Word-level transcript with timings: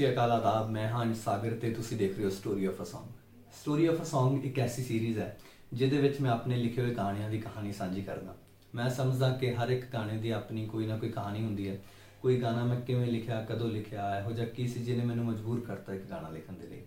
ਸ਼੍ਰੀ 0.00 0.12
ਅਕਾਲ 0.12 0.30
ਆਦਾਬ, 0.32 0.70
ਮੈਂ 0.70 0.88
ਹਾਂ 0.88 1.02
ਅੰਸ਼ 1.02 1.18
ਸਾਗਰ 1.20 1.54
ਤੇ 1.54 1.70
ਤੁਸੀਂ 1.70 1.96
ਦੇਖ 1.96 2.16
ਰਹੇ 2.16 2.24
ਹੋ 2.24 2.30
story 2.30 2.64
of 2.64 2.80
a 2.82 2.84
Song 2.84 3.08
story 3.52 3.86
of 3.86 3.96
a 4.02 4.04
Song 4.04 4.36
ਇੱਕ 4.42 4.58
ਐਸੀ 4.58 4.82
ਸੀਰੀਜ਼ 4.82 5.18
ਹੈ, 5.18 5.38
ਜਿਹਦੇ 5.72 5.98
ਵਿੱਚ 5.98 6.20
ਮੈਂ 6.20 6.30
ਆਪਣੇ 6.30 6.56
ਲਿਖੇ 6.56 6.80
ਹੋਏ 6.82 6.94
ਗਾਣਿਆਂ 6.94 7.28
ਦੀ 7.30 7.38
ਕਹਾਣੀ 7.38 7.72
ਸਾਂਝੀ 7.72 8.02
ਕਰਦਾ। 8.02 8.34
ਮੈਂ 8.74 8.88
ਸਮਝਦਾ 8.90 9.30
ਕਿ 9.30 9.54
ਹਰ 9.54 9.70
ਇੱਕ 9.70 9.84
ਗਾਣੇ 9.92 10.16
ਦੀ 10.16 10.30
ਆਪਣੀ 10.30 10.66
ਕੋਈ 10.66 10.86
ਨਾ 10.86 10.96
ਕੋਈ 10.96 11.08
ਕਹਾਣੀ 11.08 11.44
ਹੁੰਦੀ 11.44 11.68
ਹੈ। 11.68 11.76
ਕੋਈ 12.22 12.40
ਗਾਣਾ 12.40 12.64
ਮੈਂ 12.64 12.80
ਕਿਵੇਂ 12.80 13.06
ਲਿਖਿਆ, 13.06 13.40
ਕਦੋਂ 13.44 13.68
ਲਿਖਿਆ, 13.68 14.18
ਇਹੋ 14.20 14.32
ਜਿਹਾ 14.32 14.46
ਕੀ 14.46 14.66
ਸੀ 14.68 14.80
ਜਿਹਨੇ 14.80 15.04
ਮੈਨੂੰ 15.04 15.24
ਮਜਬੂਰ 15.24 15.60
ਕਰਤਾ 15.60 15.94
ਇੱਕ 15.94 16.10
ਗਾਣਾ 16.10 16.28
ਲਿਖਣ 16.28 16.52
ਦੇ 16.52 16.66
ਲਈ। 16.66 16.80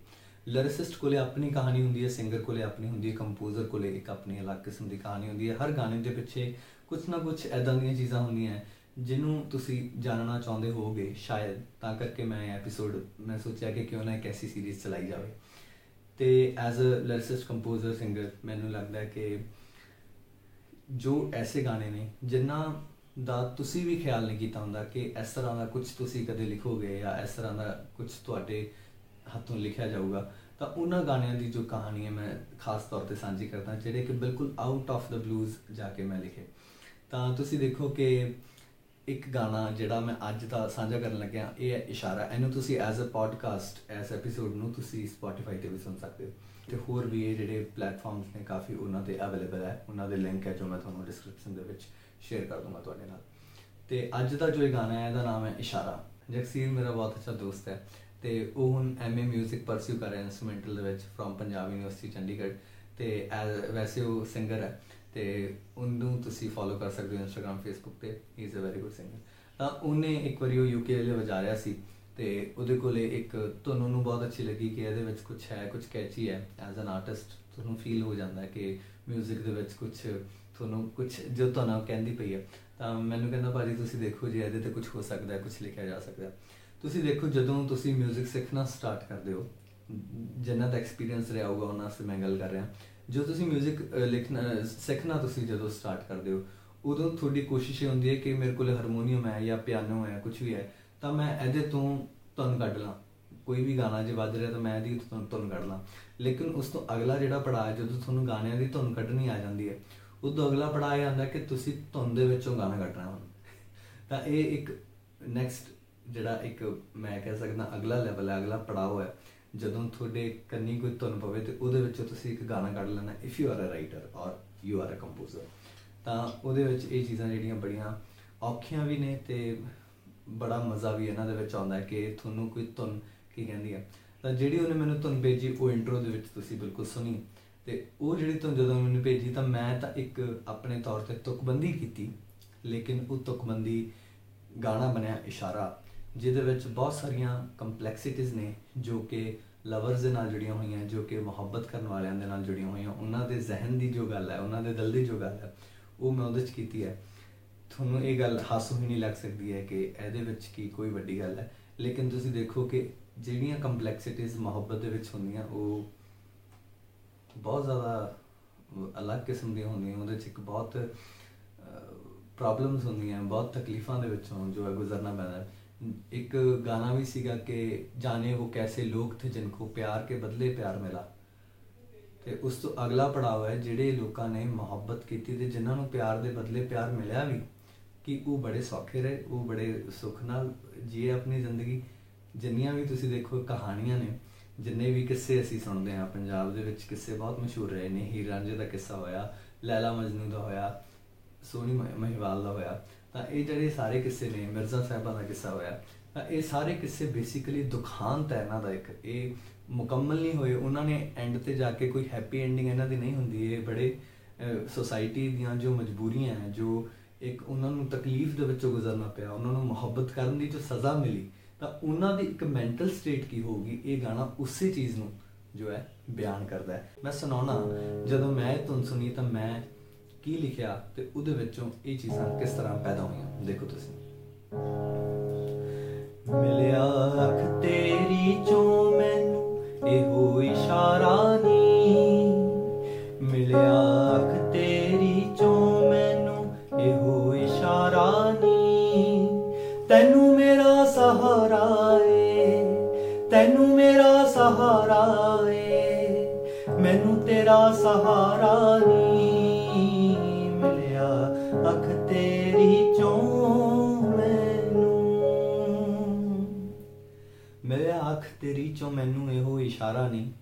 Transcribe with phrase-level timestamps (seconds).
[0.48, 4.40] ਲਿਰਿਸਿਸਟ ਕੋਲੇ ਆਪਣੀ ਕਹਾਣੀ ਹੁੰਦੀ ਹੈ ਸਿੰਗਰ ਕੋਲੇ ਆਪਣੀ ਹੁੰਦੀ ਹੈ ਕੰਪੋਜ਼ਰ ਕੋਲੇ ਇੱਕ ਆਪਣੀ
[4.40, 6.54] ਅਲੱਗ ਕਿਸਮ ਦੀ ਕਹਾਣੀ ਹੁੰਦੀ ਹੈ। ਹਰ ਗਾਣੇ ਦੇ ਪਿੱਛੇ
[6.86, 8.60] ਕੁਝ ਨਾ ਕੁਝ ਐਦਾਂ ਦੀਆਂ ਚੀਜ਼ਾਂ ਹੁੰਦੀਆਂ
[8.98, 14.16] ਜਿਹਨੂੰ ਤੁਸੀਂ ਜਾਣਨਾ ਚਾਹੁੰਦੇ ਹੋਵੋਗੇ ਸ਼ਾਇਦ, ਤਾਂ ਕਰਕੇ ਮੈਂ ਐਪੀਸੋਡ ਮੈਂ ਸੋਚਿਆ ਕਿ ਕਿਉਂ ਨਾ
[14.16, 15.30] ਇੱਕ ਐਸੀ ਸੀਰੀਜ਼ ਚਲਾਈ ਜਾਵੇ।
[16.18, 19.38] ਤੇ as a lyricist composer singer ਮੈਨੂੰ ਲੱਗਦਾ ਹੈ ਕਿ
[20.90, 22.74] ਜੋ ਐਸੇ ਗਾਣੇ ਨੇ, ਜਿਨ੍ਹਾਂ
[23.24, 26.98] ਦਾ ਤੁਸੀਂ ਵੀ ਖਿਆਲ ਨਹੀਂ ਕੀਤਾ ਹੁੰਦਾ ਕਿ ਇਸ ਤਰ੍ਹਾਂ ਦਾ ਕੁਝ ਤੁਸੀਂ ਕਦੇ ਲਿਖੋਗੇ
[26.98, 28.70] ਜਾਂ ਇਸ ਤਰ੍ਹਾਂ ਦਾ ਕੁਝ ਤੁਹਾਡੇ
[29.36, 32.28] ਹੱਥੋਂ ਲਿਖਿਆ ਜਾਊਗਾ, ਤਾਂ ਉਹਨਾਂ ਗਾਣਿਆਂ ਦੀ ਜੋ ਕਹਾਣੀ ਹੈ ਮੈਂ
[32.60, 36.20] ਖਾਸ ਤੌਰ ਤੇ ਸਾਂਝੀ ਕਰਦਾ, ਜਿਹੜੇ ਕਿ ਬਿਲਕੁਲ ਆਊਟ ਆਫ ਦਾ ਬਲੂਜ਼ ਜਾ ਕੇ ਮੈਂ
[36.20, 36.44] ਲਿਖੇ।
[37.10, 38.34] ਤਾਂ ਤੁਸੀਂ ਦੇਖੋ ਕਿ
[39.08, 43.00] ਇੱਕ ਗਾਣਾ ਜਿਹੜਾ ਮੈਂ ਅੱਜ ਦਾ ਸਾਂਝਾ ਕਰਨ ਲੱਗਿਆ, ਇਹ ਹੈ ਇਸ਼ਾਰਾ। ਇਹਨੂੰ ਤੁਸੀਂ ਐਜ਼
[43.02, 46.30] ਅ ਪੋਡਕਾਸਟ ਐਸ ਐਪੀਸੋਡ ਨੂੰ ਤੁਸੀਂ ਸਪੋਟੀਫਾਈ ਤੇ ਵੀ ਸੁਣ ਸਕਦੇ ਹੋ।
[46.70, 50.46] ਤੇ ਹੋਰ ਵੀ ਇਹ ਜਿਹੜੇ ਪਲੇਟਫਾਰਮਸ ਨੇ, ਕਾਫੀ ਉਹਨਾਂ ਤੇ ਅਵੇਲੇਬਲ ਹੈ। ਉਹਨਾਂ ਦੇ ਲਿੰਕ
[50.46, 51.82] ਹੈ ਜੋ ਮੈਂ ਤੁਹਾਨੂੰ ਡਿਸਕ੍ਰਿਪਸ਼ਨ ਦੇ ਵਿੱਚ
[52.20, 53.20] ਸ਼ੇਅਰ ਕਰ ਦੂੰਗਾ ਤੁਹਾਡੇ ਨਾਲ।
[53.88, 57.32] ਤੇ ਅੱਜ ਦਾ ਜੋ ਇਹ ਗਾਣਾ ਹੈ, ਇਹਦਾ ਨਾਮ ਹੈ ਇਸ਼ਾਰਾ। ਜਗਸੀਰ ਮੇਰਾ ਬਹੁਤ ਅੱਛਾ
[57.32, 57.88] ਦੋਸਤ ਹੈ।
[58.22, 62.54] ਤੇ ਉਹ ਹੁਣ ਐਮਏ 뮤직 ਪਰਸਿਊ ਕਰ ਰਿਹਾ ਇਨਸਟਰੂਮੈਂਟਲ ਦੇ ਵਿੱਚ ਫਰੋਮ ਪੰਜਾਬ ਯੂਨੀਵਰਸਿਟੀ ਚੰਡੀਗੜ੍ਹ।
[62.98, 63.30] ਤੇ
[63.72, 64.82] ਵੈਸੇ ਉਹ ਸਿੰਗਰ ਹੈ।
[65.13, 68.91] ਤੇ ਉਹਨੂੰ ਤੁਸੀਂ ਫੋਲੋ ਕਰ ਸਕਦੇ ਹੋ ਇੰਸਟਾਗ੍ਰam ਫੇਸਬੁੱਕ ਤੇ he is a very good
[68.91, 69.19] singer
[69.57, 71.75] ਤਾਂ ਉਹਨੇ ਇੱਕ ਵਾਰੀ ਉਹ ਯੂਕੇ ਲਈ ਵਜਾ ਰਿਹਾ ਸੀ
[72.17, 75.83] ਤੇ ਉਹਦੇ ਕੋਲੇ ਇੱਕ ਤੁਹਾਨੂੰ ਨੂੰ ਬਹੁਤ ਅੱਛੀ ਲੱਗੀ ਕਿ ਇਹਦੇ ਵਿੱਚ ਕੁਝ ਹੈ ਕੁਝ
[75.85, 78.77] ਕੈਚੀ ਹੈ ਐਜ਼ ਐਨ ਆਰਟਿਸਟ ਤੁਹਾਨੂੰ ਫੀਲ ਹੋ ਜਾਂਦਾ ਹੈ ਕਿ
[79.09, 79.91] 뮤직 ਦੇ ਵਿੱਚ ਕੁਝ
[80.57, 82.41] ਤੁਹਾਨੂੰ ਕੁਝ ਜੋ ਤੁਹਾਨੂੰ ਕਹਿੰਦੀ ਪਈ ਹੈ
[82.77, 85.85] ਤਾਂ ਮੈਨੂੰ ਕਹਿੰਦਾ ਭਾਜੀ ਤੁਸੀਂ ਦੇਖੋ ਜੀ ਇਹਦੇ ਤੇ ਕੁਝ ਹੋ ਸਕਦਾ ਹੈ ਕੁਝ ਲਿਖਿਆ
[85.85, 86.31] ਜਾ ਸਕਦਾ ਹੈ
[86.81, 89.49] ਤੁਸੀਂ ਦੇਖੋ ਜਦੋਂ ਤੁਸੀਂ 뮤직 ਸਿੱਖਣਾ ਸਟਾਰਟ ਕਰਦੇ ਹੋ
[90.37, 92.67] ਜਿੰਨਾ ਦਾ ਐਕਸਪੀਰੀਅੰਸ ਰਿਹਾ ਹੋਊਗਾ ਉਹਨਾਂ ਸੇ ਮੈਂ ਗੱਲ ਕਰ ਰਿਹਾ
[93.10, 94.40] ਜੋ ਤੁਸੀਂ 뮤직 ਲਿਖਣਾ,
[94.78, 96.42] ਸਿੱਖਣਾ ਤੁਸੀਂ ਜਦੋਂ ਸਟਾਰਟ ਕਰਦੇ ਹੋ,
[96.84, 100.42] ਉਦੋਂ ਤੁਹਾਡੀ ਕੋਸ਼ਿਸ਼ ਇਹ ਹੁੰਦੀ ਹੈ ਕਿ ਮੇਰੇ ਕੋਲ ਹਾਰਮੋਨੀਅਮ ਹੈ ਜਾਂ ਪਿਆਨੋ ਹੈ ਕੁਝ
[100.42, 100.70] ਵੀ ਹੈ,
[101.00, 101.98] ਤਾਂ ਮੈਂ ਇਹਦੇ ਤੋਂ
[102.36, 102.92] ਧੁਨ ਕੱਢ ਲਾਂ।
[103.46, 105.78] ਕੋਈ ਵੀ ਗਾਣਾ ਜੇ ਵੱਜ ਰਿਹਾ ਤਾਂ ਮੈਂ ਇਹਦੀ ਧੁਨ ਕੱਢ ਲਾਂ।
[106.20, 109.68] ਲੇਕਿਨ ਉਸ ਤੋਂ ਅਗਲਾ ਜਿਹੜਾ ਪੜਾਅ ਹੈ, ਜਦੋਂ ਤੁਹਾਨੂੰ ਗਾਣਿਆਂ ਦੀ ਧੁਨ ਕੱਢਣੀ ਆ ਜਾਂਦੀ
[109.68, 109.78] ਹੈ,
[110.24, 113.20] ਉਦੋਂ ਅਗਲਾ ਪੜਾਅ ਇਹ ਆਉਂਦਾ ਕਿ ਤੁਸੀਂ ਧੁਨ ਦੇ ਵਿੱਚੋਂ ਗਾਣਾ ਕੱਢਣਾ ਹੁਣ
[114.08, 114.70] ਤਾਂ ਇਹ ਇੱਕ
[115.28, 115.68] ਨੈਕਸਟ
[116.08, 116.62] ਜਿਹੜਾ ਇੱਕ
[116.96, 119.14] ਮੈਂ ਕਹਿ ਸਕਦਾ ਅਗਲਾ ਲੈਵਲ ਹੈ, ਅਗਲਾ ਪੜਾਅ ਹੈ
[119.56, 123.40] ਜਦੋਂ ਤੁਹਾਡੇ ਕੰਨੀ ਕੋਈ ਧੁਨ ਪਵੇ ਤੇ ਉਹਦੇ ਵਿੱਚੋਂ ਤੁਸੀਂ ਇੱਕ ਗਾਣਾ ਕੱਢ ਲੈਣਾ if
[123.40, 125.46] you are a writer ਔਰ ਯੂ ਆਰ ਅ ਕੰਪੋਜ਼ਰ
[126.04, 127.92] ਤਾਂ ਉਹਦੇ ਵਿੱਚ ਇਹ ਚੀਜ਼ਾਂ ਜਿਹੜੀਆਂ ਬੜੀਆਂ
[128.42, 129.56] ਔਖੀਆਂ ਵੀ ਨੇ ਤੇ
[130.28, 132.98] ਬੜਾ ਮਜ਼ਾ ਵੀ ਇਹਨਾਂ ਦੇ ਵਿੱਚ ਆਉਂਦਾ ਹੈ ਕਿ ਤੁਹਾਨੂੰ ਕੋਈ ਧੁਨ
[133.34, 133.86] ਕੀ ਕਹਿੰਦੀ ਹੈ
[134.22, 137.22] ਤਾਂ ਜਿਹੜੀ ਉਹਨੇ ਮੈਨੂੰ ਧੁਨ ਭੇਜੀ, ਉਹ ਇੰਟਰੋ ਦੇ ਵਿੱਚ ਤੁਸੀਂ ਬਿਲਕੁਲ ਸੁਣੀ।
[137.66, 141.72] ਤੇ ਉਹ ਜਿਹੜੀ ਧੁਨ ਜਦੋਂ ਮੈਨੂੰ ਭੇਜੀ ਤਾਂ ਮੈਂ ਤਾਂ ਇੱਕ ਆਪਣੇ ਤੌਰ ਤੇ ਤੁਕਬੰਦੀ
[141.72, 142.12] ਕੀਤੀ,
[142.64, 143.90] ਲੇਕਿਨ ਉਹ ਤੁਕਬੰਦੀ
[144.64, 145.82] ਗਾਣਾ ਬਣਿਆ ਇਸ਼ਾਰਾ
[146.16, 149.36] ਜਿਹਦੇ ਵਿੱਚ ਬਹੁਤ ਸਾਰੀਆਂ ਕੰਪਲੈਕਸਿਟੀਜ਼ ਨੇ, ਜੋ ਕਿ
[149.66, 153.28] ਲਵਰਸ ਦੇ ਨਾਲ ਜੁੜੀਆਂ ਹੋਈਆਂ, ਜੋ ਕਿ ਮੁਹੱਬਤ ਕਰਨ ਵਾਲਿਆਂ ਦੇ ਨਾਲ ਜੁੜੀਆਂ ਹੋਈਆਂ, ਉਹਨਾਂ
[153.28, 155.54] ਦੇ ਜ਼ਿਹਨ ਦੀ ਜੋ ਗੱਲ ਹੈ, ਉਹਨਾਂ ਦੇ ਦਿਲ ਦੀ ਜੋ ਗੱਲ ਹੈ,
[156.00, 157.00] ਉਹ ਮੈਂ ਉਹਦੇ ਵਿੱਚ ਕੀਤੀ ਹੈ।
[157.70, 161.18] ਤੁਹਾਨੂੰ ਇਹ ਗੱਲ ਹਾਸੋ ਹੀ ਨਹੀਂ ਲੱਗ ਸਕਦੀ ਹੈ ਕਿ ਇਹਦੇ ਵਿੱਚ ਕੀ ਕੋਈ ਵੱਡੀ
[161.20, 162.88] ਗੱਲ ਹੈ। ਲੇਕਿਨ ਤੁਸੀਂ ਦੇਖੋ ਕਿ
[163.18, 165.84] ਜਿਹੜੀਆਂ ਕੰਪਲੈਕਸਿਟੀਜ਼ ਮੁਹੱਬਤ ਦੇ ਵਿੱਚ ਹੁੰਦੀਆਂ, ਉਹ
[167.36, 168.16] ਬਹੁਤ ਜ਼ਿਆਦਾ
[169.00, 170.76] ਅਲੱਗ ਕਿਸਮ ਦੀਆਂ ਹੁੰਦੀਆਂ, ਉਹਦੇ ਵਿੱਚ ਇੱਕ ਬਹੁਤ
[172.38, 175.46] ਪ੍ਰੋਬਲਮਸ ਹੁੰਦੀਆਂ, ਬਹੁਤ ਤਕਲੀਫਾਂ ਦੇ ਵਿੱਚੋਂ ਜੋ ਹੈ ਗੁਜ਼ਰਨਾ ਪੈਂਦਾ
[176.12, 176.36] ਇੱਕ
[176.66, 180.78] ਗਾਣਾ ਵੀ ਸੀਗਾ ਕਿ ਜਾਣੇ ਉਹ ਕੈਸੇ ਲੋਕ ਥੇ ਜਿਨ ਕੋ ਪਿਆਰ ਕੇ ਬਦਲੇ ਪਿਆਰ
[180.78, 181.12] ਮਿਲਾ।
[182.24, 186.22] ਤੇ ਉਸ ਤੋਂ ਅਗਲਾ ਪੜਾਅ ਹੈ ਜਿਹੜੇ ਲੋਕਾਂ ਨੇ ਮੁਹੱਬਤ ਕੀਤੀ ਤੇ ਜਿਨ੍ਹਾਂ ਨੂੰ ਪਿਆਰ
[186.22, 187.40] ਦੇ ਬਦਲੇ ਪਿਆਰ ਮਿਲਿਆ ਵੀ,
[188.04, 190.54] ਕਿ ਉਹ ਬੜੇ ਸੌਖੇ ਰਹੇ, ਉਹ ਬੜੇ ਸੁੱਖ ਨਾਲ
[190.88, 191.82] ਜੀਏ ਆਪਣੀ ਜ਼ਿੰਦਗੀ।
[192.36, 194.18] ਜਿੰਨੀਆਂ ਵੀ ਤੁਸੀਂ ਦੇਖੋ ਕਹਾਣੀਆਂ ਨੇ,
[194.60, 198.28] ਜਿੰਨੇ ਵੀ ਕਿੱਸੇ ਅਸੀਂ ਸੁਣਦੇ ਆ ਪੰਜਾਬ ਦੇ ਵਿੱਚ ਕਿੱਸੇ ਬਹੁਤ ਮਸ਼ਹੂਰ ਰਹੇ ਨੇ। ਹੀਰ
[198.28, 200.82] ਰਾਂਝੇ ਦਾ ਕਿੱਸਾ ਹੋਇਆ, ਲੈਲਾ ਮਜਨੂ ਦਾ ਹੋਇਆ,
[201.42, 202.84] ਸੋਨੀ ਮਹਿਵਾਲ ਦਾ ਹੋਇਆ।
[203.14, 205.80] ਤਾਂ ਇਹ ਜਿਹੜੇ ਸਾਰੇ ਕਿੱਸੇ ਨੇ, ਮਿਰਜ਼ਾ ਸਾਹਿਬਾਂ ਦਾ ਕਿੱਸਾ ਹੋਇਆ,
[206.14, 209.34] ਤਾਂ ਇਹ ਸਾਰੇ ਕਿੱਸੇ ਬੇਸਿਕਲੀ ਦੁਖਾਂਤ ਹੈ ਇਹਨਾਂ ਦਾ ਇੱਕ। ਇਹ
[209.70, 213.14] ਮੁਕੰਮਲ ਨਹੀਂ ਹੋਏ, ਉਹਨਾਂ ਨੇ ਐਂਡ ਤੇ ਜਾ ਕੇ ਕੋਈ ਹੈਪੀ ਐਂਡਿੰਗ ਇਹਨਾਂ ਦੀ ਨਹੀਂ
[213.14, 213.96] ਹੁੰਦੀ। ਇਹ ਬੜੇ
[214.74, 216.88] ਸੋਸਾਇਟੀ ਦੀਆਂ ਜੋ ਮਜਬੂਰੀਆਂ ਹੈ, ਜੋ
[217.22, 220.92] ਇੱਕ ਉਹਨਾਂ ਨੂੰ ਤਕਲੀਫ ਦੇ ਵਿੱਚੋਂ ਗੁਜ਼ਰਨਾ ਪਿਆ, ਉਹਨਾਂ ਨੂੰ ਮੁਹੱਬਤ ਕਰਨ ਦੀ ਜੋ ਸਜ਼ਾ
[220.94, 221.28] ਮਿਲੀ,
[221.60, 225.12] ਤਾਂ ਉਹਨਾਂ ਦੀ ਇੱਕ ਮੈਂਟਲ ਸਟੇਟ ਕੀ ਹੋਊਗੀ, ਇਹ ਗਾਣਾ ਉਸੇ ਚੀਜ਼ ਨੂੰ
[225.56, 227.60] ਜੋ ਹੈ ਬਿਆਨ ਕਰਦਾ ਹੈ। ਮੈਂ ਸੁਣਾਉਣਾ,
[228.06, 229.60] ਜਦੋਂ ਮੈਂ ਇਹ ਧੁਨ ਸੁਣੀ ਤਾਂ ਮੈਂ
[230.24, 233.46] ਕੀ ਲਿਖਿਆ ਤੇ ਉਹਦੇ ਵਿੱਚੋਂ ਇਹ ਚੀਜ਼ਾਂ ਕਿਸ ਤਰ੍ਹਾਂ ਪੈਦਾ ਹੋਈਆਂ?
[233.46, 233.94] ਦੇਖੋ ਤੁਸੀਂ।
[236.34, 236.84] ਮਿਲਿਆ
[237.24, 242.24] ਅੱਖ ਤੇਰੀ ਚੋਂ ਮੈਨੂੰ ਇਹੋ ਇਸ਼ਾਰਾ ਨੀ
[243.22, 243.82] ਮਿਲਿਆ
[244.16, 249.28] ਅੱਖ ਤੇਰੀ ਚੋਂ ਮੈਨੂੰ ਇਹੋ ਇਸ਼ਾਰਾ ਨੀ
[249.88, 252.64] ਤੈਨੂੰ ਮੇਰਾ ਸਹਾਰਾ ਏ,
[253.30, 256.26] ਤੈਨੂੰ ਮੇਰਾ ਸਹਾਰਾ ਏ।
[256.80, 259.43] ਮੈਨੂੰ ਤੇਰਾ ਸਹਾਰਾ ਨੀ ਮਿਲਿਆ
[261.70, 263.22] ਅੱਖ ਤੇਰੀ ਚੋਂ
[264.16, 264.90] ਮੈਨੂੰ।
[267.64, 270.32] ਮੇਰੇ ਅੱਖ ਤੇਰੀ ਚੋਂ ਮੈਨੂੰ ਇਹੋ ਇਸ਼ਾਰਾ ਨਹੀਂ।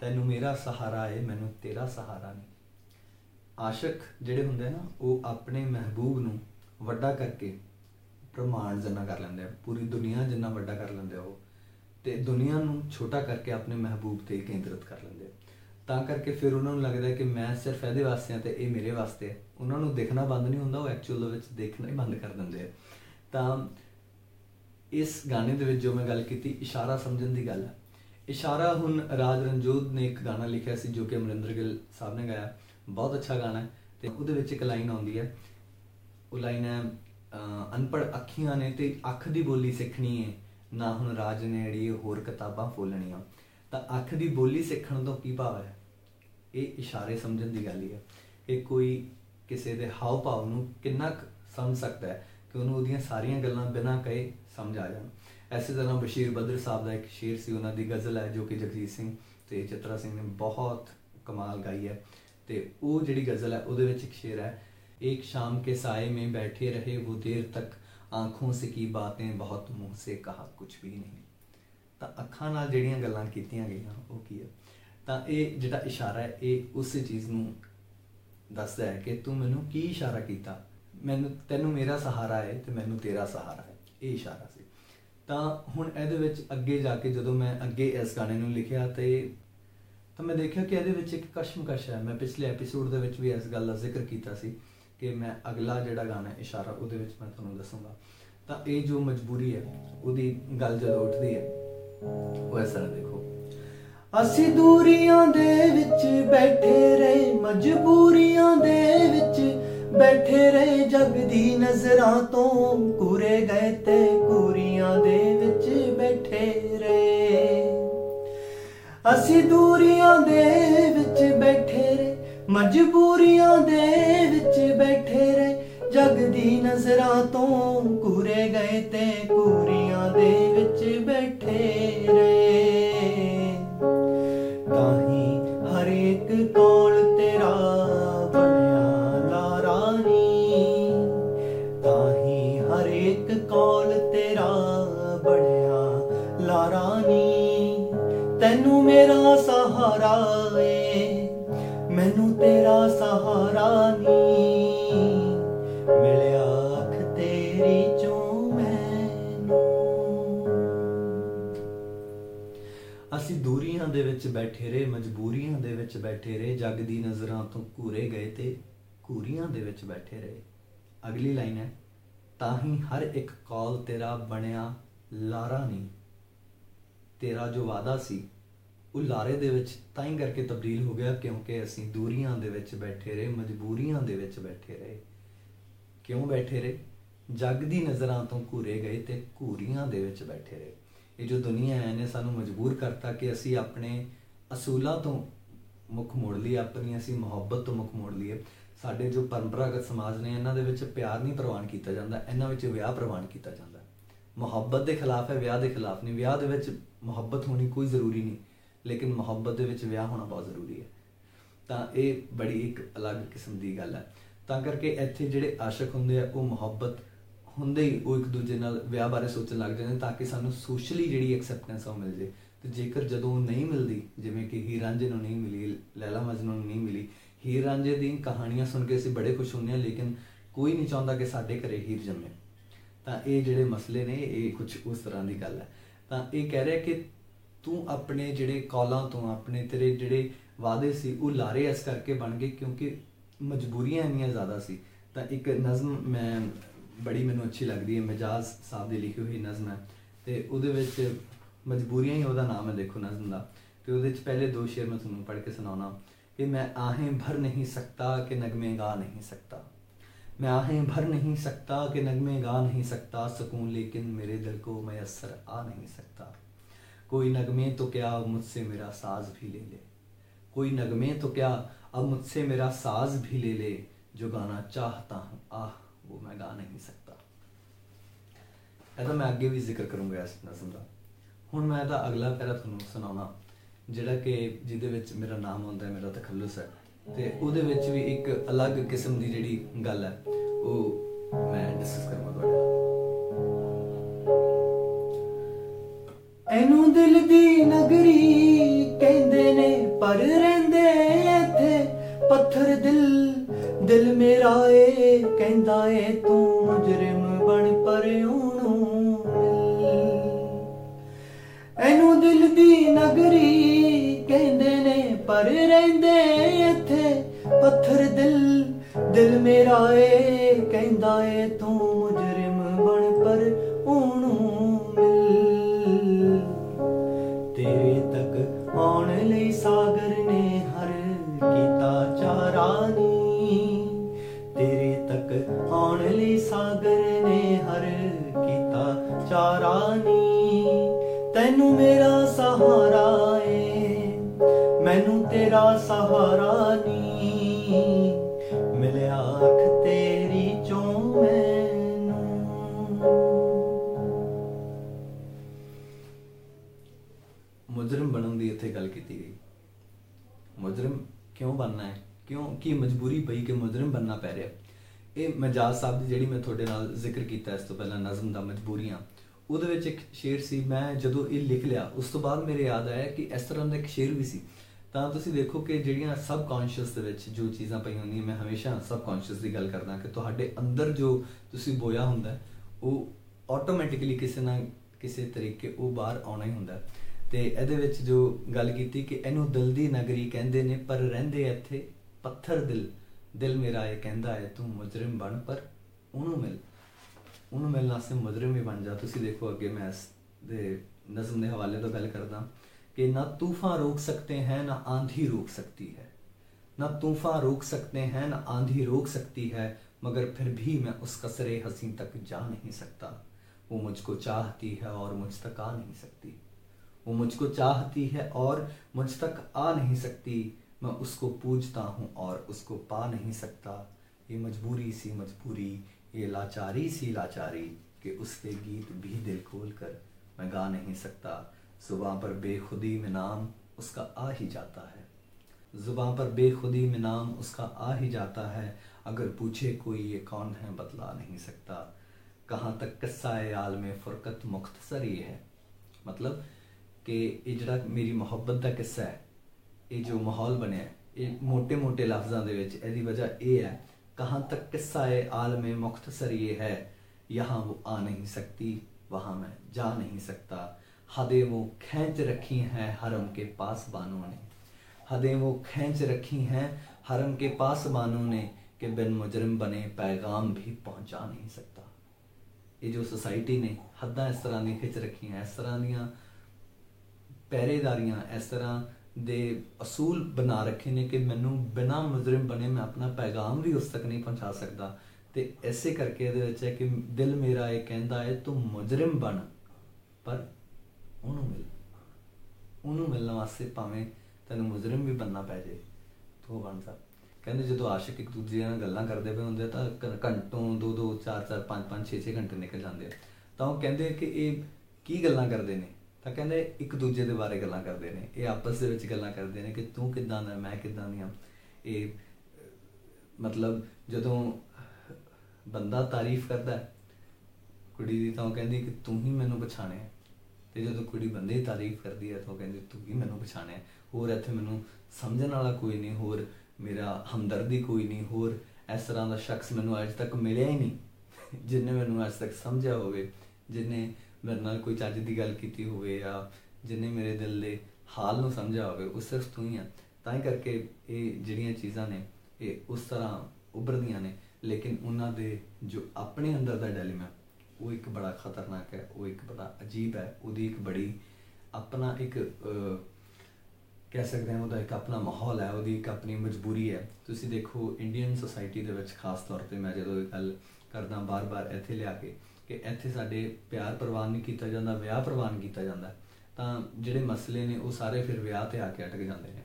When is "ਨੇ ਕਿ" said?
480.90-481.18, 509.62-509.82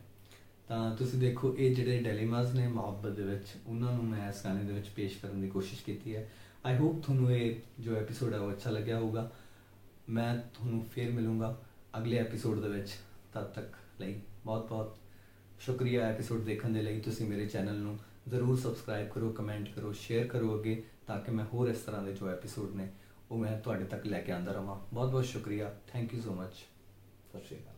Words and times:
ਤਾਂ 0.68 0.96
ਤੁਸੀਂ 0.96 1.20
ਦੇਖੋ, 1.20 1.56
ਇਹ 1.58 1.76
ਜਿਹੜੇ 1.76 2.02
ਡੈਲੀਮਾਸ 2.02 2.54
ਨੇ 2.54 2.68
ਮੁਹੱਬਤ 2.68 3.12
ਦੇ 3.12 3.24
ਵਿੱਚ, 3.24 3.46
ਉਹਨਾਂ 3.68 3.94
ਨੂੰ 3.94 4.06
ਮੈਂ 4.06 4.30
ਇਸ 4.30 4.44
ਗਾਣੇ 4.44 4.64
ਦੇ 4.64 4.74
ਵਿੱਚ 4.74 4.88
ਪੇਸ਼ 4.88 5.18
ਕਰਨ 5.22 5.42
ਦੀ 5.42 5.48
ਕੋਸ਼ਿਸ਼ 5.48 5.84
ਕੀਤੀ 5.84 6.16
ਹੈ। 6.16 6.30
ਆਈ 6.66 6.78
ਹੋਪ 6.78 7.04
ਤੁਹਾਨੂੰ 7.04 7.32
ਇਹ 7.32 7.56
ਜੋ 7.80 7.96
ਐਪੀਸੋਡ 7.96 8.34
ਹੈ 8.34 8.40
ਉਹ 8.40 8.52
ਅੱਛਾ 8.52 8.70
ਲੱਗਿਆ 8.70 9.00
ਹੋਊਗਾ। 9.00 9.32
ਮੈਂ 10.10 10.38
ਤੁਹਾਨੂੰ 10.54 10.86
ਫੇਰ 10.86 11.12
ਮਿਲੂੰਗਾ 11.12 11.58
ਅਗਲੇ 11.98 12.18
ਐਪੀਸੋਡ 12.18 12.60
ਦੇ 12.60 12.70
ਵਿੱਚ। 12.70 12.90
ਤਦ 13.34 13.44
ਤੱਕ 13.44 13.76
ਲਈ 14.02 14.20
ਬਹੁਤ 14.46 14.70
ਬਹੁਤ 14.70 14.98
ਸ਼ੁਕਰੀਆ 15.60 16.02
ਐਪੀਸੋਡ 16.02 16.44
ਦੇਖਣ 16.44 16.70
ਦੇ 16.70 16.82
ਲਈ। 16.82 17.00
ਤੁਸੀਂ 17.00 17.28
ਮੇਰੇ 17.28 17.46
ਚੈਨਲ 17.46 17.76
ਨੂੰ 17.76 17.98
ਜ਼ਰੂਰ 18.30 18.58
ਸਬਸਕ੍ਰਾਈਬ 18.58 19.08
ਕਰੋ 19.10 19.30
ਕਮੈਂਟ 19.30 19.70
ਕਰੋ 19.70 19.94
ਸ਼ੇਅਰ 19.94 20.28
ਕਰੋ 20.28 20.60
ਅੱਗੇ। 20.60 20.84
ਤਾਂ 21.12 21.20
ਕਿ 21.20 21.32
ਮੈਂ 21.32 21.46
ਹੋਰ 21.54 21.68
ਇਸ 21.68 21.78
ਤਰ੍ਹਾਂ 21.78 22.04
ਦੇ 22.04 22.14
ਜੋ 22.14 22.30
ਐਪੀਸੋਡ 22.30 22.76
ਨੇ, 22.76 22.92
ਉਹ 23.32 23.38
ਮੈਂ 23.38 23.62
ਤੁਹਾਡੇ 23.62 23.86
ਤੱਕ 23.86 24.06
ਲੈ 24.06 24.22
ਕੇ 24.22 24.32
ਆਂਦਾ 24.32 24.52
ਰਵਾਂ। 24.52 24.80
ਬਹੁਤ 24.94 25.10
ਬਹੁਤ 25.10 25.26
ਸ਼ੁਕਰੀਆ। 25.26 25.76
ਥੈਂਕ 25.88 26.14
ਯੂ 26.14 26.22
ਸੋ 26.22 26.34
ਮਚ 26.34 26.54
ਸਤਿ 26.54 27.44
ਸ਼੍ਰੀ 27.44 27.60
ਅਕਾਲ। 27.60 27.71